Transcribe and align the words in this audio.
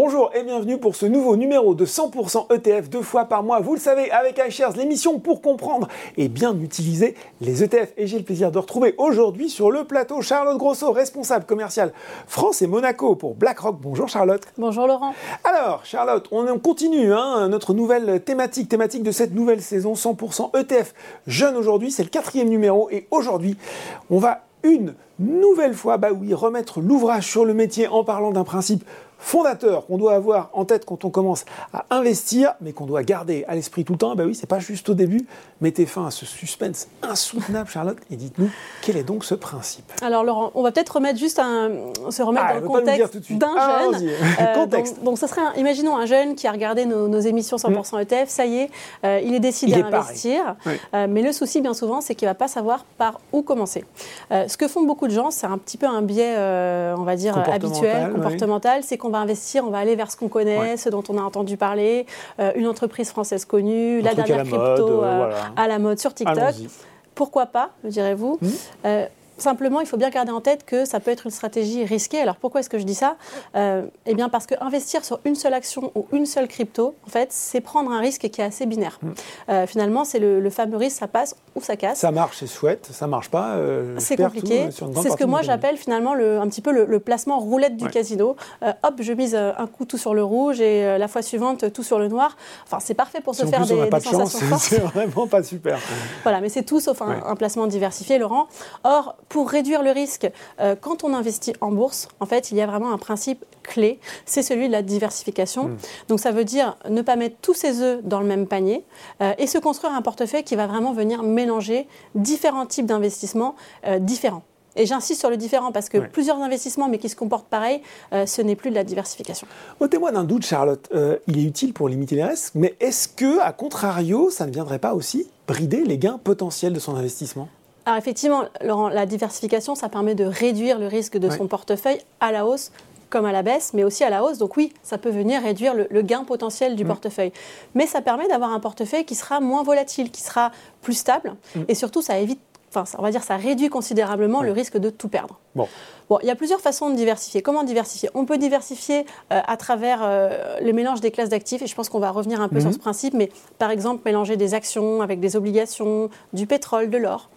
Bonjour 0.00 0.30
et 0.32 0.44
bienvenue 0.44 0.78
pour 0.78 0.94
ce 0.94 1.06
nouveau 1.06 1.34
numéro 1.34 1.74
de 1.74 1.84
100% 1.84 2.54
ETF 2.54 2.88
deux 2.88 3.02
fois 3.02 3.24
par 3.24 3.42
mois. 3.42 3.58
Vous 3.58 3.74
le 3.74 3.80
savez, 3.80 4.12
avec 4.12 4.40
iShares, 4.48 4.76
l'émission 4.76 5.18
pour 5.18 5.42
comprendre 5.42 5.88
et 6.16 6.28
bien 6.28 6.56
utiliser 6.60 7.16
les 7.40 7.64
ETF. 7.64 7.94
Et 7.96 8.06
j'ai 8.06 8.18
le 8.18 8.22
plaisir 8.22 8.52
de 8.52 8.60
retrouver 8.60 8.94
aujourd'hui 8.96 9.50
sur 9.50 9.72
le 9.72 9.82
plateau 9.82 10.22
Charlotte 10.22 10.56
Grosso, 10.56 10.92
responsable 10.92 11.46
commercial 11.46 11.92
France 12.28 12.62
et 12.62 12.68
Monaco 12.68 13.16
pour 13.16 13.34
BlackRock. 13.34 13.80
Bonjour 13.80 14.08
Charlotte. 14.08 14.42
Bonjour 14.56 14.86
Laurent. 14.86 15.14
Alors 15.42 15.84
Charlotte, 15.84 16.28
on 16.30 16.46
continue 16.60 17.12
hein, 17.12 17.48
notre 17.48 17.74
nouvelle 17.74 18.22
thématique, 18.22 18.68
thématique 18.68 19.02
de 19.02 19.10
cette 19.10 19.34
nouvelle 19.34 19.62
saison 19.62 19.94
100% 19.94 20.56
ETF 20.60 20.94
jeune 21.26 21.56
aujourd'hui. 21.56 21.90
C'est 21.90 22.04
le 22.04 22.08
quatrième 22.08 22.50
numéro 22.50 22.88
et 22.90 23.08
aujourd'hui, 23.10 23.56
on 24.10 24.18
va 24.18 24.42
une 24.62 24.94
nouvelle 25.18 25.74
fois, 25.74 25.96
bah 25.96 26.10
oui, 26.12 26.34
remettre 26.34 26.80
l'ouvrage 26.80 27.26
sur 27.26 27.44
le 27.44 27.54
métier 27.54 27.88
en 27.88 28.04
parlant 28.04 28.30
d'un 28.30 28.44
principe 28.44 28.84
fondateur 29.18 29.86
qu'on 29.86 29.98
doit 29.98 30.14
avoir 30.14 30.50
en 30.52 30.64
tête 30.64 30.84
quand 30.84 31.04
on 31.04 31.10
commence 31.10 31.44
à 31.72 31.84
investir, 31.90 32.54
mais 32.60 32.72
qu'on 32.72 32.86
doit 32.86 33.02
garder 33.02 33.44
à 33.48 33.54
l'esprit 33.54 33.84
tout 33.84 33.92
le 33.92 33.98
temps. 33.98 34.14
Ben 34.14 34.26
oui, 34.26 34.34
c'est 34.34 34.46
pas 34.46 34.60
juste 34.60 34.88
au 34.88 34.94
début. 34.94 35.26
Mettez 35.60 35.86
fin 35.86 36.06
à 36.06 36.10
ce 36.10 36.24
suspense 36.24 36.88
insoutenable, 37.02 37.68
Charlotte, 37.68 37.98
et 38.10 38.16
dites-nous 38.16 38.50
quel 38.82 38.96
est 38.96 39.02
donc 39.02 39.24
ce 39.24 39.34
principe? 39.34 39.84
Alors 40.02 40.22
Laurent, 40.22 40.52
on 40.54 40.62
va 40.62 40.70
peut-être 40.70 40.94
remettre 40.94 41.18
juste 41.18 41.40
un, 41.40 41.70
se 42.10 42.22
remettre 42.22 42.46
ah, 42.48 42.54
dans 42.54 42.60
le 42.60 42.66
contexte 42.66 43.32
d'un 43.32 43.92
jeune. 43.92 44.08
Euh, 44.40 44.54
contexte. 44.54 45.02
Donc, 45.02 45.18
ce 45.18 45.26
serait, 45.26 45.40
imaginons 45.56 45.96
un 45.96 46.06
jeune 46.06 46.34
qui 46.34 46.46
a 46.46 46.52
regardé 46.52 46.86
nos, 46.86 47.18
émissions 47.18 47.56
100% 47.56 47.96
mm. 47.96 48.00
ETF, 48.00 48.28
ça 48.28 48.46
y 48.46 48.58
est, 48.58 48.70
euh, 49.04 49.20
il 49.24 49.34
est 49.34 49.40
décidé 49.40 49.82
à 49.82 49.86
investir. 49.86 50.56
Euh, 50.94 51.06
mais 51.08 51.22
le 51.22 51.32
souci, 51.32 51.60
bien 51.60 51.74
souvent, 51.74 52.00
c'est 52.00 52.14
qu'il 52.14 52.28
va 52.28 52.34
pas 52.34 52.48
savoir 52.48 52.84
par 52.96 53.20
où 53.32 53.42
commencer. 53.42 53.84
ce 54.30 54.56
que 54.56 54.68
font 54.68 54.84
beaucoup 54.84 55.08
de 55.08 55.12
gens, 55.12 55.30
c'est 55.30 55.46
un 55.46 55.58
petit 55.58 55.76
peu 55.76 55.86
un 55.86 56.02
biais, 56.02 56.36
on 56.96 57.02
va 57.02 57.16
dire 57.16 57.36
habituel, 57.36 58.12
comportemental, 58.12 58.82
c'est 58.84 58.96
qu'on 58.96 59.07
on 59.08 59.10
va 59.10 59.18
investir, 59.18 59.64
on 59.64 59.70
va 59.70 59.78
aller 59.78 59.96
vers 59.96 60.10
ce 60.10 60.16
qu'on 60.16 60.28
connaît, 60.28 60.76
ce 60.76 60.88
dont 60.88 61.02
on 61.08 61.18
a 61.18 61.22
entendu 61.22 61.56
parler, 61.56 62.06
euh, 62.38 62.52
une 62.54 62.66
entreprise 62.66 63.08
française 63.10 63.44
connue, 63.44 64.00
la 64.00 64.14
dernière 64.14 64.44
crypto 64.44 65.02
euh, 65.02 65.32
à 65.56 65.66
la 65.66 65.78
mode 65.78 65.98
sur 65.98 66.14
TikTok. 66.14 66.54
Pourquoi 67.14 67.46
pas, 67.46 67.70
me 67.82 67.90
direz-vous 67.90 68.38
euh, 68.84 69.06
Simplement, 69.38 69.80
il 69.80 69.86
faut 69.86 69.96
bien 69.96 70.10
garder 70.10 70.32
en 70.32 70.40
tête 70.40 70.64
que 70.64 70.84
ça 70.84 70.98
peut 71.00 71.10
être 71.10 71.26
une 71.26 71.30
stratégie 71.30 71.84
risquée. 71.84 72.20
Alors 72.20 72.36
pourquoi 72.36 72.60
est-ce 72.60 72.68
que 72.68 72.78
je 72.78 72.84
dis 72.84 72.94
ça? 72.94 73.16
Euh, 73.54 73.82
Eh 74.06 74.14
bien 74.14 74.28
parce 74.28 74.46
qu'investir 74.46 75.04
sur 75.04 75.20
une 75.24 75.36
seule 75.36 75.54
action 75.54 75.92
ou 75.94 76.06
une 76.12 76.26
seule 76.26 76.48
crypto, 76.48 76.94
en 77.06 77.10
fait, 77.10 77.28
c'est 77.32 77.60
prendre 77.60 77.90
un 77.92 78.00
risque 78.00 78.28
qui 78.28 78.40
est 78.40 78.44
assez 78.44 78.66
binaire. 78.66 78.98
Mm. 79.00 79.08
Euh, 79.50 79.66
finalement, 79.66 80.04
c'est 80.04 80.18
le, 80.18 80.50
fameux 80.50 80.76
risque, 80.76 80.98
ça 80.98 81.06
passe 81.06 81.36
ou 81.54 81.60
ça 81.60 81.76
casse. 81.76 81.98
Ça 81.98 82.10
marche, 82.10 82.38
c'est 82.40 82.46
chouette. 82.46 82.88
Ça 82.90 83.06
marche 83.06 83.28
pas. 83.28 83.50
Euh, 83.56 83.94
c'est 83.98 84.16
compliqué. 84.16 84.70
C'est 84.72 85.10
ce 85.10 85.16
que 85.16 85.24
moi 85.24 85.42
j'appelle 85.42 85.76
finalement 85.76 86.14
le, 86.14 86.40
un 86.40 86.48
petit 86.48 86.62
peu 86.62 86.72
le, 86.72 86.98
placement 86.98 87.38
roulette 87.38 87.76
du 87.76 87.88
casino. 87.88 88.36
hop, 88.62 88.94
je 88.98 89.12
mise 89.12 89.36
un 89.36 89.66
coup 89.66 89.84
tout 89.84 89.98
sur 89.98 90.14
le 90.14 90.24
rouge 90.24 90.60
et 90.60 90.98
la 90.98 91.06
fois 91.06 91.22
suivante 91.22 91.72
tout 91.72 91.84
sur 91.84 91.98
le 91.98 92.08
noir. 92.08 92.36
Enfin, 92.64 92.78
c'est 92.80 92.94
parfait 92.94 93.20
pour 93.20 93.34
se 93.34 93.46
faire 93.46 93.64
des, 93.64 93.88
des 93.88 94.00
sensations 94.00 94.46
fortes. 94.46 94.62
C'est 94.62 94.80
vraiment 94.80 95.26
pas 95.28 95.42
super. 95.42 95.78
voilà, 96.24 96.40
mais 96.40 96.48
c'est 96.48 96.64
tout 96.64 96.80
sauf 96.80 97.00
un, 97.02 97.22
un 97.24 97.36
placement 97.36 97.68
diversifié, 97.68 98.18
Laurent. 98.18 98.48
Or, 98.84 99.16
pour 99.28 99.50
réduire 99.50 99.82
le 99.82 99.90
risque, 99.90 100.30
euh, 100.60 100.74
quand 100.80 101.04
on 101.04 101.14
investit 101.14 101.52
en 101.60 101.70
bourse, 101.70 102.08
en 102.20 102.26
fait, 102.26 102.50
il 102.50 102.56
y 102.56 102.60
a 102.60 102.66
vraiment 102.66 102.92
un 102.92 102.98
principe 102.98 103.44
clé, 103.62 103.98
c'est 104.24 104.42
celui 104.42 104.68
de 104.68 104.72
la 104.72 104.82
diversification. 104.82 105.68
Hmm. 105.68 105.76
Donc 106.08 106.20
ça 106.20 106.30
veut 106.30 106.44
dire 106.44 106.76
ne 106.88 107.02
pas 107.02 107.16
mettre 107.16 107.36
tous 107.42 107.54
ses 107.54 107.82
œufs 107.82 108.00
dans 108.02 108.20
le 108.20 108.26
même 108.26 108.46
panier 108.46 108.84
euh, 109.20 109.32
et 109.38 109.46
se 109.46 109.58
construire 109.58 109.92
un 109.92 110.02
portefeuille 110.02 110.44
qui 110.44 110.56
va 110.56 110.66
vraiment 110.66 110.92
venir 110.92 111.22
mélanger 111.22 111.86
différents 112.14 112.66
types 112.66 112.86
d'investissements 112.86 113.54
euh, 113.86 113.98
différents. 113.98 114.42
Et 114.76 114.86
j'insiste 114.86 115.18
sur 115.18 115.28
le 115.28 115.36
différent 115.36 115.72
parce 115.72 115.88
que 115.88 115.98
plusieurs 115.98 116.36
investissements, 116.36 116.88
mais 116.88 116.98
qui 116.98 117.08
se 117.08 117.16
comportent 117.16 117.48
pareil, 117.48 117.82
ce 118.12 118.42
n'est 118.42 118.54
plus 118.54 118.70
de 118.70 118.76
la 118.76 118.84
diversification. 118.84 119.48
Ôtez-moi 119.80 120.12
d'un 120.12 120.22
doute, 120.22 120.46
Charlotte. 120.46 120.88
il 121.26 121.38
est 121.38 121.42
utile 121.42 121.72
pour 121.72 121.88
limiter 121.88 122.14
les 122.14 122.22
risques, 122.22 122.52
mais 122.54 122.76
est-ce 122.78 123.08
que, 123.08 123.40
à 123.40 123.52
contrario, 123.52 124.30
ça 124.30 124.46
ne 124.46 124.52
viendrait 124.52 124.78
pas 124.78 124.94
aussi 124.94 125.26
brider 125.48 125.82
les 125.84 125.98
gains 125.98 126.20
potentiels 126.22 126.74
de 126.74 126.78
son 126.78 126.94
investissement? 126.94 127.48
Alors 127.88 127.96
effectivement, 127.96 128.44
Laurent, 128.62 128.90
la 128.90 129.06
diversification, 129.06 129.74
ça 129.74 129.88
permet 129.88 130.14
de 130.14 130.24
réduire 130.24 130.78
le 130.78 130.88
risque 130.88 131.16
de 131.16 131.30
son 131.30 131.46
portefeuille 131.46 132.02
à 132.20 132.32
la 132.32 132.44
hausse 132.44 132.70
comme 133.08 133.24
à 133.24 133.32
la 133.32 133.40
baisse, 133.40 133.72
mais 133.72 133.82
aussi 133.82 134.04
à 134.04 134.10
la 134.10 134.22
hausse. 134.22 134.36
Donc 134.36 134.58
oui, 134.58 134.74
ça 134.82 134.98
peut 134.98 135.08
venir 135.08 135.40
réduire 135.40 135.72
le, 135.74 136.02
gain 136.02 136.24
potentiel 136.24 136.76
du 136.76 136.84
mm. 136.84 136.86
portefeuille. 136.86 137.32
Mais 137.74 137.86
ça 137.86 138.02
permet 138.02 138.28
d'avoir 138.28 138.52
un 138.52 138.60
portefeuille 138.60 139.06
qui 139.06 139.14
sera 139.14 139.40
moins 139.40 139.62
volatile, 139.62 140.10
qui 140.10 140.20
sera 140.20 140.52
plus 140.82 140.92
stable, 140.92 141.34
mm. 141.56 141.62
et 141.66 141.74
surtout 141.74 142.02
ça 142.02 142.18
évite 142.18 142.40
enfin, 142.74 142.84
on 142.98 143.02
va 143.02 143.10
dire, 143.10 143.22
ça 143.22 143.38
réduit 143.38 143.70
considérablement 143.70 144.42
le 144.42 144.52
risque 144.52 144.76
de 144.76 144.90
tout 144.90 145.08
perdre. 145.08 145.38
Bon. 145.54 145.66
Bon, 146.08 146.18
il 146.22 146.26
y 146.26 146.30
a 146.30 146.34
plusieurs 146.34 146.60
façons 146.60 146.90
de 146.90 146.96
diversifier. 146.96 147.42
Comment 147.42 147.64
diversifier? 147.64 148.08
On 148.14 148.24
peut 148.24 148.38
diversifier 148.38 149.04
euh, 149.32 149.40
à 149.46 149.56
travers 149.56 150.00
euh, 150.02 150.56
le 150.60 150.72
mélange 150.72 151.00
des 151.00 151.10
classes 151.10 151.28
d'actifs, 151.28 151.62
et 151.62 151.66
je 151.66 151.74
pense 151.74 151.88
qu'on 151.88 151.98
va 151.98 152.10
revenir 152.10 152.40
un 152.40 152.48
peu 152.48 152.60
sur 152.60 152.70
mhm. 152.70 152.74
ce 152.74 152.78
principe, 152.78 153.14
mais 153.14 153.30
par 153.58 153.70
exemple, 153.70 154.02
mélanger 154.04 154.36
des 154.36 154.54
actions 154.54 155.02
avec 155.02 155.20
des 155.20 155.36
obligations, 155.36 156.08
du 156.32 156.46
pétrole, 156.46 156.88
de 156.88 156.96
l'or. 156.96 157.28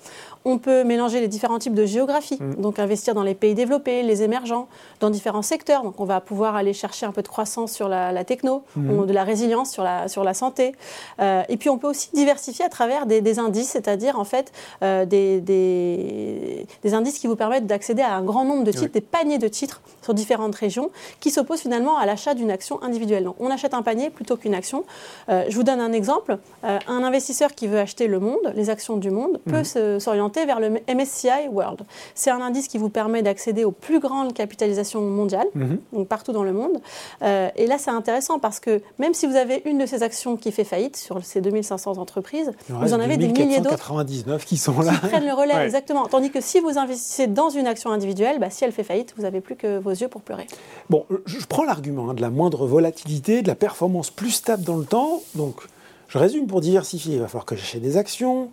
On 0.44 0.58
peut 0.58 0.84
mélanger 0.84 1.20
les 1.20 1.28
différents 1.28 1.60
types 1.60 1.76
de 1.76 1.86
géographie, 1.86 2.38
mhm. 2.40 2.56
donc 2.56 2.80
investir 2.80 3.14
dans 3.14 3.24
les 3.24 3.36
pays 3.36 3.54
développés, 3.54 4.04
les 4.04 4.24
émergents, 4.24 4.68
dans 5.00 5.10
différents 5.10 5.42
secteurs. 5.42 5.84
Donc 5.84 6.00
on 6.00 6.06
va 6.06 6.22
pouvoir 6.22 6.56
aller 6.56 6.74
chercher 6.74 7.06
un 7.06 7.12
peu 7.12 7.22
de 7.22 7.28
croissance 7.28 7.74
sur 7.74 7.90
la, 7.90 8.24
techno, 8.24 8.64
mhm. 8.76 9.06
de 9.06 9.14
la 9.14 9.24
résilience 9.24 9.72
sur 9.72 9.84
la, 9.84 10.08
sur 10.08 10.24
la 10.24 10.34
santé. 10.34 10.74
Euh, 11.20 11.44
et 11.50 11.58
puis 11.58 11.70
on 11.70 11.78
peut 11.78 11.88
aussi 11.88 12.10
diversifier 12.14 12.66
à 12.66 12.70
travers 12.70 13.06
des, 13.06 13.40
indices, 13.40 13.70
c'est-à-dire 13.70 14.20
en 14.20 14.26
fait 14.26 14.52
des, 14.82 15.40
des, 15.42 16.66
des 16.84 16.94
indices 16.94 17.20
qui 17.20 17.28
vous 17.28 17.36
permettent 17.36 17.68
d'accéder 17.68 18.02
à 18.02 18.16
un 18.16 18.24
grand 18.24 18.44
nombre 18.46 18.61
de 18.64 18.72
titres, 18.72 18.94
des 18.94 19.02
paniers 19.02 19.38
de 19.38 19.48
titres 19.48 19.82
sur 20.02 20.14
différentes 20.14 20.56
régions 20.56 20.92
qui 21.20 21.32
s'opposent 21.32 21.62
finalement 21.62 21.98
à 21.98 22.06
l'achat 22.06 22.34
d'une 22.34 22.52
action 22.52 22.82
individuelle. 22.84 23.24
Donc, 23.24 23.36
on 23.40 23.50
achète 23.50 23.74
un 23.74 23.82
panier 23.82 24.10
plutôt 24.10 24.38
qu'une 24.38 24.54
action. 24.54 24.84
Euh, 25.30 25.46
je 25.50 25.56
vous 25.56 25.64
donne 25.64 25.80
un 25.80 25.94
exemple. 25.94 26.38
Euh, 26.64 26.80
un 26.88 27.04
investisseur 27.04 27.54
qui 27.54 27.68
veut 27.68 27.80
acheter 27.80 28.08
le 28.08 28.20
monde, 28.20 28.54
les 28.56 28.70
actions 28.70 28.98
du 28.98 29.12
monde, 29.12 29.40
peut 29.46 29.64
mhm. 29.80 30.00
s'orienter 30.00 30.46
vers 30.46 30.60
le 30.60 30.70
MSCI 30.94 31.48
World. 31.50 31.82
C'est 32.16 32.32
un 32.32 32.42
indice 32.42 32.68
qui 32.68 32.78
vous 32.78 32.90
permet 32.90 33.22
d'accéder 33.22 33.64
aux 33.64 33.72
plus 33.72 34.00
grandes 34.00 34.34
capitalisations 34.34 35.02
mondiales, 35.02 35.48
mhm. 35.56 35.80
donc 35.94 36.08
partout 36.08 36.32
dans 36.32 36.44
le 36.44 36.54
monde. 36.54 36.82
Euh, 37.22 37.50
et 37.56 37.68
là, 37.68 37.78
c'est 37.78 37.92
intéressant 37.92 38.40
parce 38.40 38.60
que 38.60 38.82
même 39.00 39.14
si 39.14 39.28
vous 39.28 39.36
avez 39.36 39.62
une 39.66 39.78
de 39.78 39.86
ces 39.86 40.04
actions 40.04 40.38
qui 40.38 40.52
fait 40.52 40.64
faillite 40.64 40.98
sur 40.98 41.24
ces 41.24 41.42
2500 41.42 41.98
entreprises, 41.98 42.52
vous 42.70 42.94
en 42.94 43.00
avez 43.00 43.18
des 43.18 43.28
milliers 43.28 43.60
d'autres. 43.60 43.78
99 43.78 44.46
qui 44.46 44.58
sont 44.58 44.80
là. 44.80 44.92
Qui 44.94 45.08
prennent 45.08 45.26
le 45.26 45.34
relais, 45.34 45.56
exactement. 45.66 46.08
Tandis 46.08 46.32
que 46.32 46.42
si 46.42 46.60
vous 46.60 46.78
investissez 46.78 47.28
dans 47.28 47.50
une 47.50 47.68
action 47.68 47.92
individuelle, 47.92 48.40
bah, 48.40 48.50
si 48.52 48.64
elle 48.64 48.72
fait 48.72 48.84
faillite, 48.84 49.14
vous 49.16 49.24
n'avez 49.24 49.42
plus 49.42 49.56
que 49.56 49.80
vos 49.80 49.92
yeux 49.92 50.08
pour 50.08 50.22
pleurer. 50.22 50.48
Bon, 50.90 51.06
je 51.26 51.46
prends 51.46 51.64
l'argument 51.64 52.10
hein, 52.10 52.14
de 52.14 52.22
la 52.22 52.30
moindre 52.30 52.66
volatilité, 52.66 53.42
de 53.42 53.48
la 53.48 53.56
performance 53.56 54.10
plus 54.12 54.32
stable 54.32 54.64
dans 54.64 54.78
le 54.78 54.86
temps. 54.86 55.22
Donc, 55.36 55.62
je 56.08 56.18
résume 56.18 56.48
pour 56.48 56.62
diversifier. 56.62 57.16
Il 57.16 57.22
va 57.22 57.28
falloir 57.28 57.46
que 57.46 57.56
j'achète 57.56 57.82
des 57.82 57.98
actions 57.98 58.50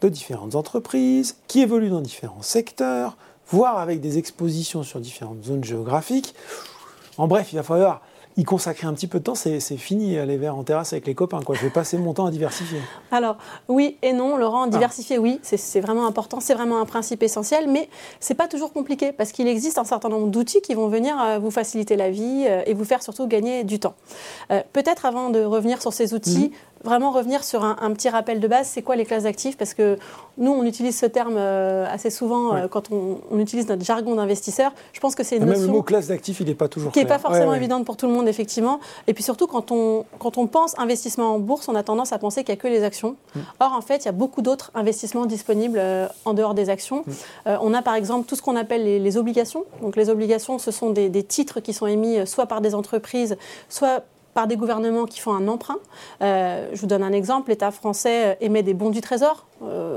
de 0.00 0.08
différentes 0.08 0.54
entreprises 0.54 1.36
qui 1.46 1.60
évoluent 1.60 1.90
dans 1.90 2.00
différents 2.00 2.42
secteurs, 2.42 3.16
voire 3.48 3.78
avec 3.78 4.00
des 4.00 4.18
expositions 4.18 4.82
sur 4.82 5.00
différentes 5.00 5.44
zones 5.44 5.64
géographiques. 5.64 6.34
En 7.18 7.28
bref, 7.28 7.52
il 7.52 7.56
va 7.56 7.62
falloir 7.62 8.00
y 8.36 8.44
consacrer 8.44 8.86
un 8.86 8.94
petit 8.94 9.06
peu 9.06 9.18
de 9.18 9.24
temps, 9.24 9.34
c'est 9.34 9.60
fini 9.76 10.16
aller 10.18 10.36
vers 10.36 10.56
en 10.56 10.62
terrasse 10.62 10.92
avec 10.92 11.06
les 11.06 11.14
copains. 11.14 11.42
Quoi. 11.42 11.54
Je 11.54 11.62
vais 11.62 11.70
passer 11.70 11.98
mon 11.98 12.14
temps 12.14 12.26
à 12.26 12.30
diversifier. 12.30 12.80
Alors, 13.10 13.36
oui 13.68 13.96
et 14.02 14.12
non, 14.12 14.36
Laurent, 14.36 14.66
diversifier, 14.66 15.18
oui, 15.18 15.40
c'est 15.42 15.80
vraiment 15.80 16.06
important, 16.06 16.40
c'est 16.40 16.54
vraiment 16.54 16.80
un 16.80 16.86
principe 16.86 17.22
essentiel, 17.22 17.68
mais 17.68 17.88
c'est 18.20 18.34
pas 18.34 18.48
toujours 18.48 18.72
compliqué 18.72 19.12
parce 19.12 19.32
qu'il 19.32 19.48
existe 19.48 19.78
un 19.78 19.84
certain 19.84 20.08
nombre 20.08 20.28
d'outils 20.28 20.62
qui 20.62 20.74
vont 20.74 20.88
venir 20.88 21.20
euh, 21.20 21.38
vous 21.38 21.50
faciliter 21.50 21.96
la 21.96 22.10
vie 22.10 22.44
euh, 22.46 22.62
et 22.66 22.74
vous 22.74 22.84
faire 22.84 23.02
surtout 23.02 23.26
gagner 23.26 23.64
du 23.64 23.78
temps. 23.78 23.94
Euh, 24.50 24.62
peut-être 24.72 25.06
avant 25.06 25.30
de 25.30 25.42
revenir 25.42 25.82
sur 25.82 25.92
ces 25.92 26.14
outils, 26.14 26.50
mhm 26.50 26.71
vraiment 26.84 27.10
revenir 27.10 27.44
sur 27.44 27.64
un, 27.64 27.92
petit 27.92 28.08
rappel 28.08 28.40
de 28.40 28.48
base, 28.48 28.68
c'est 28.68 28.82
quoi 28.82 28.96
les 28.96 29.04
classes 29.04 29.24
d'actifs? 29.24 29.56
Parce 29.56 29.74
que 29.74 29.98
nous, 30.38 30.50
on 30.50 30.64
utilise 30.64 30.98
ce 30.98 31.06
terme 31.06 31.36
euh, 31.36 31.86
assez 31.88 32.10
souvent 32.10 32.54
euh, 32.54 32.68
quand 32.68 32.90
on, 32.90 33.38
utilise 33.38 33.68
notre 33.68 33.84
jargon 33.84 34.14
d'investisseur. 34.14 34.72
Je 34.92 35.00
pense 35.00 35.14
que 35.14 35.22
c'est 35.22 35.36
une 35.36 35.44
Même 35.44 35.50
notion... 35.54 35.66
le 35.66 35.72
mot 35.72 35.82
classe 35.82 36.08
d'actifs, 36.08 36.40
il 36.40 36.46
n'est 36.46 36.54
pas 36.54 36.68
toujours 36.68 36.92
Qui 36.92 37.00
n'est 37.00 37.06
pas 37.06 37.18
forcément 37.18 37.54
évidente 37.54 37.84
pour 37.84 37.96
tout 37.96 38.06
le 38.06 38.12
monde, 38.12 38.28
effectivement. 38.28 38.80
Et 39.06 39.14
puis 39.14 39.22
surtout, 39.22 39.46
quand 39.46 39.72
on, 39.72 40.04
quand 40.18 40.38
on 40.38 40.46
pense 40.46 40.78
investissement 40.78 41.34
en 41.34 41.38
bourse, 41.38 41.68
on 41.68 41.74
a 41.74 41.82
tendance 41.82 42.12
à 42.12 42.18
penser 42.18 42.44
qu'il 42.44 42.54
n'y 42.54 42.58
a 42.58 42.62
que 42.62 42.68
les 42.68 42.84
actions. 42.84 43.16
Mm. 43.34 43.40
Or, 43.60 43.72
en 43.72 43.80
fait, 43.80 44.04
il 44.04 44.06
y 44.06 44.08
a 44.08 44.12
beaucoup 44.12 44.42
d'autres 44.42 44.70
investissements 44.74 45.26
disponibles 45.26 45.78
euh, 45.78 46.06
en 46.24 46.34
dehors 46.34 46.54
des 46.54 46.70
actions. 46.70 47.04
Mm. 47.06 47.50
on 47.60 47.74
a 47.74 47.82
par 47.82 47.94
exemple 47.94 48.26
tout 48.26 48.36
ce 48.36 48.42
qu'on 48.42 48.56
appelle 48.56 48.84
les, 48.84 49.16
obligations. 49.16 49.64
Donc 49.82 49.96
les 49.96 50.08
obligations, 50.08 50.58
ce 50.58 50.70
sont 50.70 50.90
des, 50.90 51.08
des 51.08 51.22
titres 51.22 51.60
qui 51.60 51.72
sont 51.72 51.86
émis 51.86 52.26
soit 52.26 52.46
par 52.46 52.60
des 52.60 52.74
entreprises, 52.74 53.36
soit 53.68 54.04
par 54.34 54.46
des 54.46 54.56
gouvernements 54.56 55.04
qui 55.04 55.20
font 55.20 55.34
un 55.34 55.48
emprunt. 55.48 55.78
Euh, 56.22 56.68
je 56.72 56.80
vous 56.80 56.86
donne 56.86 57.02
un 57.02 57.12
exemple, 57.12 57.50
l'État 57.50 57.70
français 57.70 58.36
émet 58.40 58.62
des 58.62 58.74
bons 58.74 58.90
du 58.90 59.00
Trésor. 59.00 59.46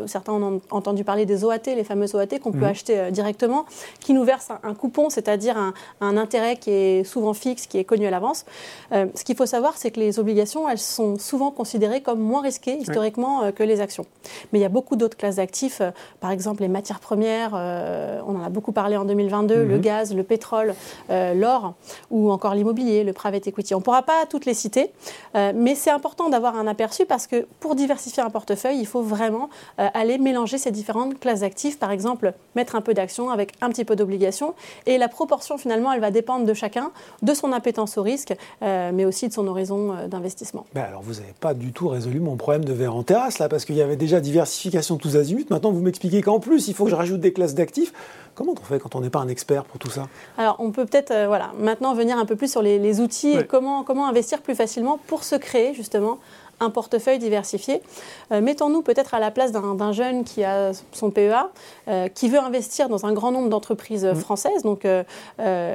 Euh, 0.05 0.07
certains 0.07 0.33
ont 0.33 0.61
entendu 0.71 1.03
parler 1.03 1.25
des 1.25 1.43
OAT, 1.43 1.59
les 1.67 1.83
fameuses 1.83 2.15
OAT 2.15 2.39
qu'on 2.41 2.51
peut 2.51 2.59
mhm. 2.59 2.63
acheter 2.63 2.99
euh, 2.99 3.11
directement, 3.11 3.65
qui 3.99 4.13
nous 4.13 4.23
versent 4.23 4.51
un, 4.63 4.73
coupon, 4.73 5.09
c'est-à-dire 5.09 5.57
un, 5.57 5.73
intérêt 6.17 6.57
qui 6.57 6.71
est 6.71 7.03
souvent 7.03 7.33
fixe, 7.33 7.67
qui 7.67 7.77
est 7.77 7.83
connu 7.83 8.05
à 8.07 8.11
l'avance. 8.11 8.45
ce 8.91 9.23
qu'il 9.23 9.35
faut 9.35 9.45
savoir, 9.45 9.73
c'est 9.77 9.91
que 9.91 9.99
les 9.99 10.19
obligations, 10.19 10.69
elles 10.69 10.77
sont 10.77 11.17
souvent 11.17 11.51
considérées 11.51 12.01
comme 12.01 12.19
moins 12.19 12.41
risquées 12.41 12.77
historiquement 12.77 13.51
que 13.51 13.63
les 13.63 13.81
actions. 13.81 14.05
Mais 14.51 14.59
il 14.59 14.61
y 14.61 14.65
a 14.65 14.69
beaucoup 14.69 14.95
d'autres 14.95 15.17
classes 15.17 15.37
d'actifs, 15.37 15.81
par 16.19 16.31
exemple 16.31 16.61
les 16.61 16.67
matières 16.67 16.99
premières, 16.99 17.53
on 17.53 18.35
en 18.35 18.43
a 18.43 18.49
beaucoup 18.49 18.71
parlé 18.71 18.97
en 18.97 19.05
2022, 19.05 19.63
le 19.63 19.75
mhm. 19.75 19.81
gaz, 19.81 20.15
le 20.15 20.23
pétrole, 20.23 20.73
l'or, 21.09 21.73
ou 22.11 22.31
encore 22.31 22.55
l'immobilier, 22.55 23.03
le 23.03 23.13
private 23.13 23.47
equity. 23.47 23.73
On 23.75 23.79
ne 23.79 23.83
pourra 23.83 24.03
pas 24.03 24.25
toutes 24.29 24.45
les 24.45 24.53
citer, 24.53 24.91
mais 25.33 25.75
c'est 25.75 25.91
important 25.91 26.29
d'avoir 26.29 26.55
un 26.55 26.67
aperçu 26.67 27.05
parce 27.05 27.27
que 27.27 27.47
pour 27.59 27.75
diversifier 27.75 28.23
un 28.23 28.29
portefeuille, 28.29 28.79
il 28.79 28.87
faut 28.87 29.01
vraiment 29.01 29.49
aller 29.95 30.17
mélanger 30.17 30.57
ces 30.57 30.71
différentes 30.71 31.19
classes 31.19 31.39
d'actifs. 31.39 31.79
Par 31.79 31.91
exemple, 31.91 32.33
mettre 32.55 32.75
un 32.75 32.81
peu 32.81 32.93
d'actions 32.93 33.29
avec 33.29 33.53
un 33.61 33.69
petit 33.69 33.85
peu 33.85 33.95
d'obligations. 33.95 34.53
Et 34.85 34.97
la 34.97 35.07
proportion, 35.07 35.57
finalement, 35.57 35.91
elle 35.91 36.01
va 36.01 36.11
dépendre 36.11 36.45
de 36.45 36.53
chacun, 36.53 36.91
de 37.21 37.33
son 37.33 37.51
appétence 37.51 37.97
au 37.97 38.03
risque, 38.03 38.33
mais 38.61 39.05
aussi 39.05 39.27
de 39.27 39.33
son 39.33 39.47
horizon 39.47 39.95
d'investissement. 40.07 40.65
Ben 40.73 40.83
alors, 40.83 41.01
vous 41.01 41.15
n'avez 41.15 41.33
pas 41.39 41.53
du 41.53 41.71
tout 41.71 41.87
résolu 41.87 42.19
mon 42.19 42.35
problème 42.35 42.65
de 42.65 42.73
verre 42.73 42.95
en 42.95 43.03
terrasse, 43.03 43.39
là, 43.39 43.49
parce 43.49 43.65
qu'il 43.65 43.75
y 43.75 43.81
avait 43.81 43.95
déjà 43.95 44.19
diversification 44.19 44.97
tous 44.97 45.15
azimuts. 45.15 45.45
Maintenant, 45.49 45.71
vous 45.71 45.81
m'expliquez 45.81 46.21
qu'en 46.21 46.39
plus, 46.39 46.67
il 46.67 46.73
faut 46.73 46.85
que 46.85 46.91
je 46.91 46.95
rajoute 46.95 47.21
des 47.21 47.33
classes 47.33 47.55
d'actifs. 47.55 47.93
Comment 48.35 48.51
on 48.51 48.63
fait 48.63 48.79
quand 48.79 48.95
on 48.95 49.01
n'est 49.01 49.09
pas 49.09 49.19
un 49.19 49.29
expert 49.29 49.63
pour 49.63 49.79
tout 49.79 49.89
ça? 49.89 50.07
Alors, 50.37 50.57
on 50.59 50.71
peut 50.71 50.85
peut-être 50.85 51.11
euh, 51.11 51.27
voilà, 51.27 51.53
maintenant 51.57 51.93
venir 51.93 52.17
un 52.17 52.25
peu 52.25 52.35
plus 52.35 52.51
sur 52.51 52.61
les, 52.61 52.99
outils 52.99 53.31
et 53.31 53.45
comment, 53.45 53.83
comment 53.83 54.07
investir 54.07 54.41
plus 54.41 54.55
facilement 54.55 54.99
pour 55.07 55.23
se 55.23 55.35
créer 55.35 55.73
justement 55.73 56.19
un 56.59 56.69
portefeuille 56.69 57.19
diversifié. 57.19 57.81
Euh, 58.31 58.41
mettons-nous 58.41 58.81
peut-être 58.81 59.13
à 59.13 59.19
la 59.19 59.31
place 59.31 59.51
d'un 59.51 59.91
jeune 59.91 60.23
qui 60.23 60.43
a 60.43 60.71
son 60.91 61.11
PEA, 61.11 61.51
euh, 61.87 62.07
qui 62.07 62.29
veut 62.29 62.39
investir 62.39 62.89
dans 62.89 63.05
un 63.05 63.13
grand 63.13 63.31
nombre 63.31 63.49
d'entreprises 63.49 64.05
mmh. 64.05 64.15
françaises. 64.15 64.63
Donc, 64.63 64.87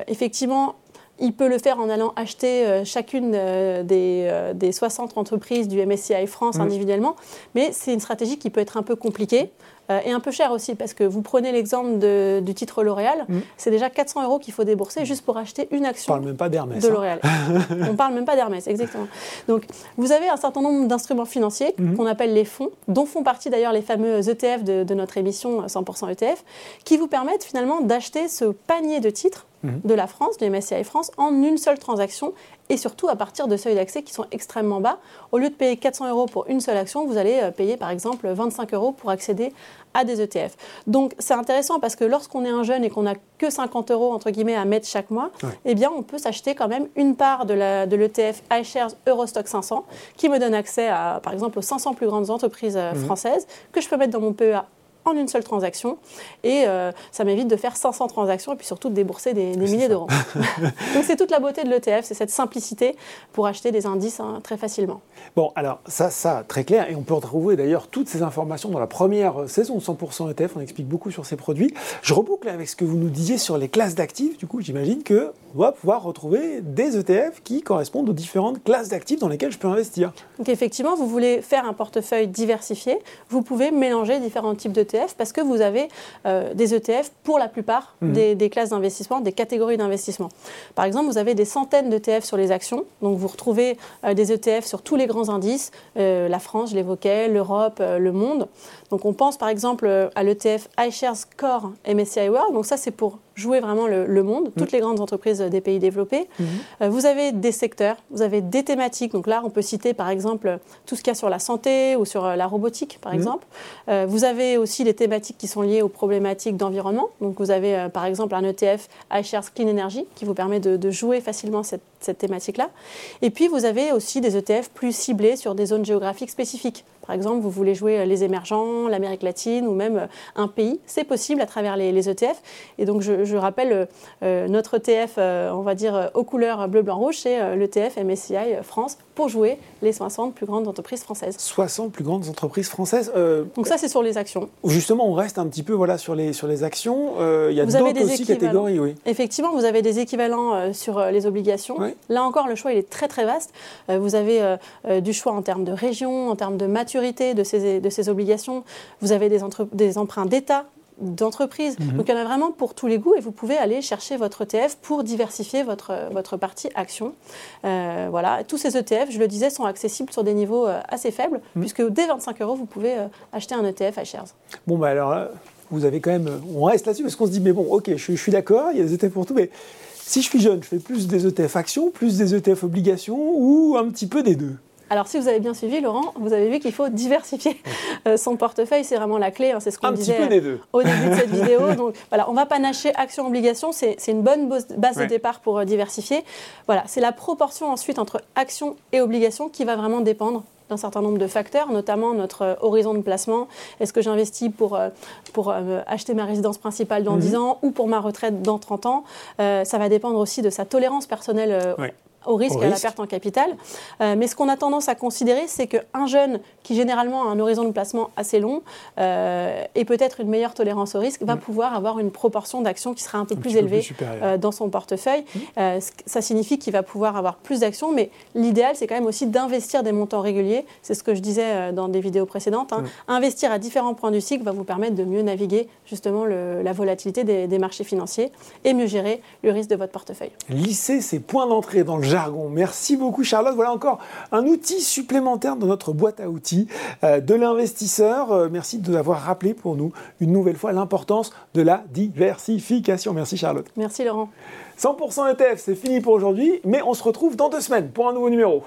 effectivement, 0.08 0.76
il 1.20 1.34
peut 1.34 1.48
le 1.48 1.58
faire 1.58 1.78
en 1.78 1.88
allant 1.88 2.12
acheter 2.16 2.66
euh, 2.66 2.84
chacune 2.84 3.32
euh, 3.34 3.82
des, 4.54 4.72
60 4.72 5.10
euh, 5.10 5.20
entreprises 5.20 5.68
du 5.68 5.84
MSCI 5.84 6.26
France 6.26 6.58
individuellement, 6.58 7.14
mais 7.54 7.70
c'est 7.72 7.92
une 7.92 8.00
stratégie 8.00 8.38
qui 8.38 8.50
peut 8.50 8.60
être 8.60 8.76
un 8.76 8.82
peu 8.82 8.96
compliquée. 8.96 9.52
Et 10.04 10.12
un 10.12 10.20
peu 10.20 10.30
chère 10.30 10.52
aussi, 10.52 10.74
parce 10.74 10.94
que 10.94 11.04
vous 11.04 11.22
prenez 11.22 11.52
l'exemple 11.52 11.98
du 12.42 12.54
titre 12.54 12.82
L'Oréal, 12.82 13.24
mm. 13.28 13.38
c'est 13.56 13.70
déjà 13.70 13.90
400 13.90 14.24
euros 14.24 14.38
qu'il 14.38 14.54
faut 14.54 14.64
débourser 14.64 15.04
juste 15.04 15.24
pour 15.24 15.36
acheter 15.36 15.68
une 15.70 15.84
action 15.84 16.12
parle 16.12 16.24
même 16.24 16.36
pas 16.36 16.48
de 16.48 16.56
hein. 16.58 16.90
L'Oréal. 16.90 17.20
On 17.90 17.96
parle 17.96 18.14
même 18.14 18.24
pas 18.24 18.36
d'Hermès, 18.36 18.66
exactement. 18.66 19.06
Donc, 19.48 19.64
vous 19.96 20.12
avez 20.12 20.28
un 20.28 20.36
certain 20.36 20.60
nombre 20.60 20.86
d'instruments 20.88 21.24
financiers 21.24 21.74
mm. 21.78 21.96
qu'on 21.96 22.06
appelle 22.06 22.34
les 22.34 22.44
fonds, 22.44 22.70
dont 22.88 23.06
font 23.06 23.22
partie 23.22 23.50
d'ailleurs 23.50 23.72
les 23.72 23.82
fameux 23.82 24.28
ETF 24.28 24.64
de, 24.64 24.84
de 24.84 24.94
notre 24.94 25.16
émission 25.18 25.66
100% 25.66 26.10
ETF, 26.10 26.44
qui 26.84 26.96
vous 26.96 27.06
permettent 27.06 27.44
finalement 27.44 27.80
d'acheter 27.80 28.28
ce 28.28 28.44
panier 28.44 29.00
de 29.00 29.10
titres 29.10 29.46
Mhm. 29.62 29.80
de 29.84 29.94
la 29.94 30.06
France, 30.06 30.38
du 30.38 30.48
MSCI 30.48 30.84
France, 30.84 31.10
en 31.18 31.34
une 31.42 31.58
seule 31.58 31.78
transaction 31.78 32.32
et 32.70 32.76
surtout 32.78 33.08
à 33.08 33.16
partir 33.16 33.46
de 33.46 33.56
seuils 33.56 33.74
d'accès 33.74 34.02
qui 34.02 34.14
sont 34.14 34.24
extrêmement 34.30 34.80
bas. 34.80 34.98
Au 35.32 35.38
lieu 35.38 35.50
de 35.50 35.54
payer 35.54 35.76
400 35.76 36.08
euros 36.08 36.26
pour 36.26 36.46
une 36.48 36.60
seule 36.60 36.78
action, 36.78 37.06
vous 37.06 37.18
allez 37.18 37.40
euh, 37.42 37.50
payer 37.50 37.76
par 37.76 37.90
exemple 37.90 38.28
25 38.28 38.72
euros 38.72 38.92
pour 38.92 39.10
accéder 39.10 39.52
à 39.92 40.04
des 40.04 40.22
ETF. 40.22 40.56
Donc 40.86 41.14
c'est 41.18 41.34
intéressant 41.34 41.78
parce 41.78 41.94
que 41.94 42.04
lorsqu'on 42.04 42.44
est 42.44 42.50
un 42.50 42.62
jeune 42.62 42.84
et 42.84 42.90
qu'on 42.90 43.02
n'a 43.02 43.14
que 43.38 43.50
50 43.50 43.90
euros 43.90 44.12
entre 44.12 44.30
guillemets 44.30 44.54
à 44.54 44.64
mettre 44.64 44.86
chaque 44.86 45.10
mois, 45.10 45.30
eh 45.64 45.74
bien 45.74 45.90
on 45.94 46.02
peut 46.02 46.18
s'acheter 46.18 46.54
quand 46.54 46.68
même 46.68 46.86
une 46.96 47.16
part 47.16 47.44
de 47.44 47.54
l'ETF 47.54 48.42
de 48.48 48.60
iShares 48.60 48.92
Eurostock 49.06 49.48
500 49.48 49.84
qui 50.16 50.28
me 50.28 50.38
donne 50.38 50.54
accès 50.54 50.88
à 50.88 51.20
par 51.22 51.32
exemple 51.32 51.58
aux 51.58 51.62
500 51.62 51.94
plus 51.94 52.06
grandes 52.06 52.30
entreprises 52.30 52.76
euh, 52.76 52.92
mhm. 52.92 53.04
françaises 53.04 53.46
que 53.72 53.80
je 53.80 53.88
peux 53.88 53.96
mettre 53.96 54.12
dans 54.12 54.20
mon 54.20 54.32
PEA 54.32 54.64
en 55.04 55.12
une 55.12 55.28
seule 55.28 55.44
transaction. 55.44 55.98
Et 56.42 56.64
euh, 56.66 56.92
ça 57.12 57.24
m'évite 57.24 57.48
de 57.48 57.56
faire 57.56 57.76
500 57.76 58.08
transactions 58.08 58.52
et 58.52 58.56
puis 58.56 58.66
surtout 58.66 58.88
de 58.88 58.94
débourser 58.94 59.34
des, 59.34 59.56
milliers 59.56 59.88
d'euros. 59.88 60.08
Donc 60.94 61.04
c'est 61.04 61.16
toute 61.16 61.30
la 61.30 61.40
beauté 61.40 61.64
de 61.64 61.70
l'ETF, 61.70 62.04
c'est 62.04 62.14
cette 62.14 62.30
simplicité 62.30 62.96
pour 63.32 63.46
acheter 63.46 63.72
des 63.72 63.86
indices 63.86 64.20
hein, 64.20 64.40
très 64.42 64.56
facilement. 64.56 65.00
Bon, 65.36 65.52
alors 65.56 65.80
ça, 65.86 66.10
ça, 66.10 66.44
très 66.46 66.64
clair. 66.64 66.90
Et 66.90 66.94
on 66.94 67.02
peut 67.02 67.14
retrouver 67.14 67.56
d'ailleurs 67.56 67.88
toutes 67.88 68.08
ces 68.08 68.22
informations 68.22 68.70
dans 68.70 68.78
la 68.78 68.86
première 68.86 69.48
saison 69.48 69.78
100% 69.78 70.30
ETF. 70.30 70.56
On 70.56 70.60
explique 70.60 70.88
beaucoup 70.88 71.10
sur 71.10 71.26
ces 71.26 71.36
produits. 71.36 71.74
Je 72.02 72.14
reboucle 72.14 72.48
avec 72.48 72.68
ce 72.68 72.76
que 72.76 72.84
vous 72.84 72.96
nous 72.96 73.10
disiez 73.10 73.38
sur 73.38 73.58
les 73.58 73.68
classes 73.68 73.94
d'actifs. 73.94 74.38
Du 74.38 74.46
coup, 74.46 74.60
j'imagine 74.60 75.02
que 75.02 75.32
on 75.54 75.58
va 75.58 75.72
pouvoir 75.72 76.02
retrouver 76.02 76.60
des 76.60 76.96
ETF 76.96 77.42
qui 77.42 77.62
correspondent 77.62 78.08
aux 78.08 78.14
différentes 78.14 78.62
classes 78.62 78.88
d'actifs 78.88 79.18
dans 79.18 79.28
lesquelles 79.28 79.50
je 79.50 79.58
peux 79.58 79.68
investir. 79.68 80.12
Donc 80.38 80.48
effectivement, 80.48 80.94
vous 80.94 81.06
voulez 81.06 81.42
faire 81.42 81.66
un 81.66 81.72
portefeuille 81.72 82.28
diversifié, 82.28 82.98
vous 83.28 83.42
pouvez 83.42 83.70
mélanger 83.70 84.20
différents 84.20 84.54
types 84.54 84.72
d'ETF 84.72 85.14
parce 85.16 85.32
que 85.32 85.40
vous 85.40 85.60
avez 85.60 85.88
euh, 86.26 86.54
des 86.54 86.74
ETF 86.74 87.10
pour 87.24 87.38
la 87.38 87.48
plupart 87.48 87.96
mhm. 88.00 88.36
des, 88.36 88.50
classes 88.50 88.70
d'investissement, 88.70 89.20
des 89.20 89.32
catégories 89.32 89.76
d'investissement. 89.76 90.28
Par 90.74 90.84
exemple, 90.84 91.06
vous 91.06 91.18
avez 91.18 91.34
des 91.34 91.44
centaines 91.44 91.90
d'ETF 91.90 92.24
sur 92.24 92.36
les 92.36 92.52
actions, 92.52 92.84
donc 93.02 93.18
vous 93.18 93.28
retrouvez 93.28 93.76
euh, 94.04 94.14
des 94.14 94.32
ETF 94.32 94.64
sur 94.64 94.82
tous 94.82 94.96
les 94.96 95.06
grands 95.06 95.28
indices, 95.28 95.72
euh, 95.96 96.28
la 96.28 96.38
France, 96.38 96.70
je 96.70 96.76
l'évoquais, 96.76 97.28
l'Europe, 97.28 97.80
le 97.80 98.12
monde. 98.12 98.48
Donc 98.90 99.04
on 99.04 99.12
pense 99.12 99.36
par 99.36 99.48
exemple 99.48 100.10
à 100.14 100.22
l'ETF 100.22 100.68
iShares 100.78 101.28
Core 101.36 101.72
MSCI 101.86 102.28
World, 102.28 102.54
donc 102.54 102.66
ça 102.66 102.76
c'est 102.76 102.90
pour 102.90 103.18
jouer 103.40 103.60
vraiment 103.60 103.86
le, 103.86 104.22
monde, 104.22 104.48
mm. 104.48 104.58
toutes 104.58 104.72
les 104.72 104.80
grandes 104.80 105.00
entreprises 105.00 105.39
des 105.48 105.60
pays 105.60 105.78
développés. 105.78 106.28
Mm-hmm. 106.40 106.44
Euh, 106.82 106.88
vous 106.88 107.06
avez 107.06 107.32
des 107.32 107.52
secteurs, 107.52 107.96
vous 108.10 108.22
avez 108.22 108.40
des 108.40 108.62
thématiques. 108.62 109.12
Donc 109.12 109.26
là, 109.26 109.42
on 109.44 109.50
peut 109.50 109.62
citer 109.62 109.94
par 109.94 110.08
exemple 110.08 110.58
tout 110.86 110.96
ce 110.96 111.02
qu'il 111.02 111.10
y 111.10 111.12
a 111.12 111.14
sur 111.14 111.30
la 111.30 111.38
santé 111.38 111.96
ou 111.96 112.04
sur 112.04 112.24
euh, 112.24 112.36
la 112.36 112.46
robotique, 112.46 112.98
par 113.00 113.12
mm-hmm. 113.12 113.16
exemple. 113.16 113.46
Euh, 113.88 114.06
vous 114.08 114.24
avez 114.24 114.56
aussi 114.56 114.84
les 114.84 114.94
thématiques 114.94 115.38
qui 115.38 115.46
sont 115.46 115.62
liées 115.62 115.82
aux 115.82 115.88
problématiques 115.88 116.56
d'environnement. 116.56 117.08
Donc 117.20 117.38
vous 117.38 117.50
avez 117.50 117.88
par 117.92 118.04
exemple 118.04 118.34
un 118.34 118.44
ETF 118.44 118.88
iShares 119.12 119.52
Clean 119.54 119.68
Energy 119.68 120.06
qui 120.14 120.24
vous 120.24 120.34
permet 120.34 120.60
de, 120.60 120.90
jouer 120.90 121.20
facilement 121.20 121.62
cette, 121.62 121.82
cette 122.00 122.18
thématique-là. 122.18 122.70
Et 123.22 123.30
puis 123.30 123.48
vous 123.48 123.64
avez 123.64 123.92
aussi 123.92 124.20
des 124.20 124.36
ETF 124.36 124.70
plus 124.70 124.94
ciblés 124.94 125.36
sur 125.36 125.54
des 125.54 125.66
zones 125.66 125.84
géographiques 125.84 126.30
spécifiques. 126.30 126.84
Par 127.10 127.16
exemple, 127.16 127.40
vous 127.40 127.50
voulez 127.50 127.74
jouer 127.74 128.06
les 128.06 128.22
émergents, 128.22 128.86
l'Amérique 128.86 129.22
latine 129.22 129.66
ou 129.66 129.72
même 129.72 130.06
un 130.36 130.46
pays, 130.46 130.78
c'est 130.86 131.02
possible 131.02 131.40
à 131.40 131.46
travers 131.46 131.76
les, 131.76 132.08
ETF. 132.08 132.40
Et 132.78 132.84
donc, 132.84 133.02
je, 133.02 133.36
rappelle, 133.36 133.88
euh, 134.22 134.46
notre 134.46 134.76
ETF, 134.76 135.14
euh, 135.18 135.50
on 135.50 135.62
va 135.62 135.74
dire, 135.74 136.10
aux 136.14 136.22
couleurs 136.22 136.68
bleu, 136.68 136.82
blanc, 136.82 136.96
rouge, 136.96 137.16
c'est 137.18 137.40
euh, 137.40 137.56
l'ETF 137.56 137.96
MSCI 137.96 138.62
France 138.62 138.96
pour 139.16 139.28
jouer 139.28 139.58
les 139.82 139.92
60 139.92 140.34
plus 140.34 140.46
grandes 140.46 140.68
entreprises 140.68 141.02
françaises. 141.02 141.36
60 141.36 141.90
plus 141.90 142.04
grandes 142.04 142.28
entreprises 142.28 142.68
françaises 142.68 143.12
Donc 143.56 143.66
ça, 143.66 143.76
c'est 143.76 143.88
sur 143.88 144.02
les 144.02 144.16
actions. 144.16 144.48
Justement, 144.64 145.08
on 145.08 145.14
reste 145.14 145.38
un 145.38 145.48
petit 145.48 145.64
peu 145.64 145.72
voilà, 145.72 145.98
sur, 145.98 146.14
les, 146.14 146.32
sur 146.32 146.46
les 146.46 146.62
actions. 146.62 147.14
il 147.48 147.56
y 147.56 147.60
a 147.60 147.66
d'autres 147.66 148.04
aussi 148.04 148.24
catégories, 148.24 148.78
oui. 148.78 148.94
Effectivement, 149.04 149.52
vous 149.52 149.64
avez 149.64 149.82
des 149.82 149.98
équivalents 149.98 150.72
sur 150.72 151.04
les 151.06 151.26
obligations. 151.26 151.76
Là 152.08 152.22
encore, 152.24 152.48
le 152.48 152.54
choix, 152.54 152.72
il 152.72 152.78
est 152.78 152.88
très, 152.88 153.08
très 153.08 153.24
vaste. 153.24 153.52
vous 153.88 154.14
avez 154.14 154.56
du 155.00 155.12
choix 155.12 155.32
en 155.32 155.42
termes 155.42 155.64
de 155.64 155.72
région, 155.72 156.28
en 156.28 156.36
termes 156.36 156.56
de 156.56 156.66
maturité 156.66 157.34
de 157.34 157.44
ces, 157.44 157.80
de 157.80 157.90
ces 157.90 158.08
obligations. 158.08 158.64
Vous 159.00 159.12
avez 159.12 159.28
des, 159.28 159.40
des 159.72 159.98
emprunts 159.98 160.26
d'État, 160.26 160.66
d'entreprise. 161.00 161.78
Mhm. 161.78 161.96
Donc 161.96 162.08
il 162.08 162.14
y 162.14 162.14
en 162.14 162.20
a 162.20 162.24
vraiment 162.24 162.52
pour 162.52 162.74
tous 162.74 162.86
les 162.86 162.98
goûts 162.98 163.14
et 163.14 163.20
vous 163.20 163.32
pouvez 163.32 163.56
aller 163.56 163.82
chercher 163.82 164.16
votre 164.16 164.42
ETF 164.42 164.76
pour 164.82 165.02
diversifier 165.02 165.62
votre, 165.62 165.92
votre 166.12 166.36
partie 166.36 166.68
action. 166.74 167.14
Euh, 167.64 168.08
voilà, 168.10 168.44
tous 168.44 168.58
ces 168.58 168.76
ETF, 168.76 169.10
je 169.10 169.18
le 169.18 169.26
disais, 169.26 169.50
sont 169.50 169.64
accessibles 169.64 170.12
sur 170.12 170.24
des 170.24 170.34
niveaux 170.34 170.66
euh, 170.66 170.80
assez 170.88 171.10
faibles 171.10 171.40
mhm. 171.54 171.62
puisque 171.62 171.82
dès 171.88 172.06
25 172.06 172.40
euros, 172.42 172.54
vous 172.54 172.66
pouvez 172.66 172.94
euh, 172.94 173.06
acheter 173.32 173.54
un 173.54 173.64
ETF 173.64 173.98
iShares. 174.02 174.34
Bon, 174.66 174.78
bah 174.78 174.88
alors 174.88 175.14
vous 175.70 175.84
avez 175.84 176.00
quand 176.00 176.10
même. 176.10 176.28
On 176.54 176.64
reste 176.64 176.86
là-dessus 176.86 177.04
parce 177.04 177.16
qu'on 177.16 177.26
se 177.26 177.30
dit, 177.30 177.40
mais 177.40 177.52
bon, 177.52 177.66
ok, 177.70 177.90
je, 177.90 177.96
je 177.96 178.16
suis 178.16 178.32
d'accord, 178.32 178.70
il 178.72 178.78
y 178.78 178.82
a 178.82 178.84
des 178.84 178.94
ETF 178.94 179.12
pour 179.12 179.26
tout, 179.26 179.34
mais 179.34 179.50
si 180.02 180.22
je 180.22 180.28
suis 180.28 180.40
jeune, 180.40 180.62
je 180.62 180.68
fais 180.68 180.78
plus 180.78 181.06
des 181.06 181.26
ETF 181.26 181.56
actions, 181.56 181.90
plus 181.90 182.18
des 182.18 182.34
ETF 182.34 182.64
obligations 182.64 183.18
ou 183.18 183.76
un 183.78 183.88
petit 183.88 184.06
peu 184.06 184.22
des 184.22 184.36
deux 184.36 184.56
alors, 184.92 185.06
si 185.06 185.20
vous 185.20 185.28
avez 185.28 185.38
bien 185.38 185.54
suivi, 185.54 185.80
Laurent, 185.80 186.12
vous 186.16 186.32
avez 186.32 186.50
vu 186.50 186.58
qu'il 186.58 186.72
faut 186.72 186.88
diversifier 186.88 187.62
euh, 188.08 188.16
son 188.16 188.36
portefeuille. 188.36 188.82
C'est 188.84 188.96
vraiment 188.96 189.18
la 189.18 189.30
clé. 189.30 189.52
Hein, 189.52 189.60
c'est 189.60 189.70
ce 189.70 189.78
qu'on 189.78 189.92
disait 189.92 190.18
au 190.72 190.82
début 190.82 191.08
de 191.08 191.14
cette 191.14 191.30
vidéo. 191.30 191.72
Donc, 191.76 191.94
voilà, 192.08 192.28
on 192.28 192.32
va 192.32 192.44
panacher 192.44 192.92
action-obligation. 192.96 193.70
C'est 193.70 193.96
une 194.08 194.22
bonne 194.22 194.48
base 194.48 194.96
de 194.96 195.04
départ 195.04 195.38
pour 195.38 195.58
euh, 195.58 195.64
diversifier. 195.64 196.24
Voilà, 196.66 196.82
c'est 196.88 197.00
la 197.00 197.12
proportion 197.12 197.70
ensuite 197.70 198.00
entre 198.00 198.20
action 198.34 198.74
et 198.90 199.00
obligation 199.00 199.48
qui 199.48 199.64
va 199.64 199.76
vraiment 199.76 200.00
dépendre 200.00 200.42
d'un 200.70 200.76
certain 200.76 201.02
nombre 201.02 201.18
de 201.18 201.26
facteurs, 201.26 201.70
notamment 201.70 202.14
notre 202.14 202.42
euh, 202.42 202.54
horizon 202.60 202.94
de 202.94 203.00
placement. 203.00 203.48
Est-ce 203.80 203.92
que 203.92 204.00
j'investis 204.00 204.50
pour, 204.50 204.78
pour 205.32 205.52
acheter 205.86 206.14
ma 206.14 206.24
résidence 206.24 206.58
principale 206.58 207.04
dans 207.04 207.16
10 207.16 207.32
mhm. 207.32 207.40
ans 207.40 207.58
ou 207.62 207.70
pour 207.70 207.88
ma 207.88 208.00
retraite 208.00 208.42
dans 208.42 208.58
30 208.58 208.86
ans? 208.86 209.04
Ça 209.38 209.78
va 209.78 209.88
dépendre 209.88 210.18
aussi 210.18 210.42
de 210.42 210.50
sa 210.50 210.64
tolérance 210.64 211.06
personnelle 211.06 211.74
au 212.26 212.36
risque, 212.36 212.58
et 212.60 212.66
à 212.66 212.68
la 212.68 212.76
perte 212.76 213.00
en 213.00 213.06
capital. 213.06 213.50
Euh, 214.00 214.14
mais 214.16 214.26
ce 214.26 214.36
qu'on 214.36 214.48
a 214.48 214.56
tendance 214.56 214.88
à 214.88 214.94
considérer, 214.94 215.44
c'est 215.46 215.66
qu'un 215.66 216.06
jeune 216.06 216.40
qui 216.62 216.74
généralement 216.74 217.28
a 217.28 217.32
un 217.32 217.38
horizon 217.38 217.64
de 217.64 217.72
placement 217.72 218.10
assez 218.16 218.40
long 218.40 218.62
euh, 218.98 219.64
et 219.74 219.84
peut-être 219.84 220.20
une 220.20 220.28
meilleure 220.28 220.54
tolérance 220.54 220.94
au 220.94 221.00
risque, 221.00 221.22
va 221.22 221.36
mm. 221.36 221.40
pouvoir 221.40 221.74
avoir 221.74 221.98
une 221.98 222.10
proportion 222.10 222.60
d'actions 222.60 222.94
qui 222.94 223.02
sera 223.02 223.18
un 223.18 223.24
peu 223.24 223.36
plus 223.36 223.56
élevée 223.56 223.86
euh, 224.02 224.36
dans 224.36 224.52
son 224.52 224.68
portefeuille. 224.68 225.24
Mm. 225.56 225.78
ça 226.06 226.20
signifie 226.20 226.58
qu'il 226.58 226.72
va 226.72 226.82
pouvoir 226.82 227.16
avoir 227.16 227.36
plus 227.36 227.60
d'actions, 227.60 227.92
mais 227.92 228.10
l'idéal, 228.34 228.76
c'est 228.76 228.86
quand 228.86 228.94
même 228.94 229.06
aussi 229.06 229.26
d'investir 229.26 229.82
des 229.82 229.92
montants 229.92 230.20
réguliers. 230.20 230.66
C'est 230.82 230.94
ce 230.94 231.02
que 231.02 231.14
je 231.14 231.20
disais 231.20 231.72
dans 231.72 231.88
des 231.88 232.00
vidéos 232.00 232.26
précédentes. 232.26 232.72
Hein. 232.72 232.82
Mm. 232.82 233.12
Investir 233.12 233.52
à 233.52 233.58
différents 233.58 233.94
points 233.94 234.10
du 234.10 234.20
cycle 234.20 234.44
va 234.44 234.52
vous 234.52 234.64
permettre 234.64 234.94
de 234.94 235.04
mieux 235.04 235.22
naviguer 235.22 235.68
justement 235.86 236.24
la 236.26 236.72
volatilité 236.72 237.24
des, 237.24 237.46
des 237.46 237.58
marchés 237.58 237.84
financiers 237.84 238.30
et 238.64 238.74
mieux 238.74 238.86
gérer 238.86 239.22
le 239.42 239.52
risque 239.52 239.70
de 239.70 239.76
votre 239.76 239.92
portefeuille. 239.92 240.32
Lisser 240.48 241.00
ces 241.00 241.20
points 241.20 241.46
d'entrée 241.46 241.84
dans 241.84 241.96
le 241.96 242.09
jargon. 242.10 242.48
Merci 242.50 242.96
beaucoup 242.96 243.22
Charlotte. 243.22 243.54
Voilà 243.54 243.72
encore 243.72 244.00
un 244.32 244.44
outil 244.44 244.80
supplémentaire 244.80 245.56
dans 245.56 245.66
notre 245.66 245.92
boîte 245.92 246.20
à 246.20 246.28
outils 246.28 246.66
euh, 247.04 247.20
de 247.20 247.34
l'investisseur. 247.34 248.32
Euh, 248.32 248.48
merci 248.50 248.78
de 248.78 248.90
nous 248.90 248.96
avoir 248.96 249.20
rappelé 249.20 249.54
pour 249.54 249.76
nous 249.76 249.92
une 250.20 250.32
nouvelle 250.32 250.56
fois 250.56 250.72
l'importance 250.72 251.32
de 251.54 251.62
la 251.62 251.84
diversification. 251.90 253.14
Merci 253.14 253.36
Charlotte. 253.36 253.66
Merci 253.76 254.04
Laurent. 254.04 254.28
100% 254.78 255.32
ETF, 255.32 255.60
c'est 255.62 255.74
fini 255.74 256.00
pour 256.00 256.14
aujourd'hui, 256.14 256.60
mais 256.64 256.82
on 256.82 256.94
se 256.94 257.02
retrouve 257.02 257.36
dans 257.36 257.48
deux 257.48 257.60
semaines 257.60 257.90
pour 257.90 258.08
un 258.08 258.12
nouveau 258.12 258.30
numéro. 258.30 258.64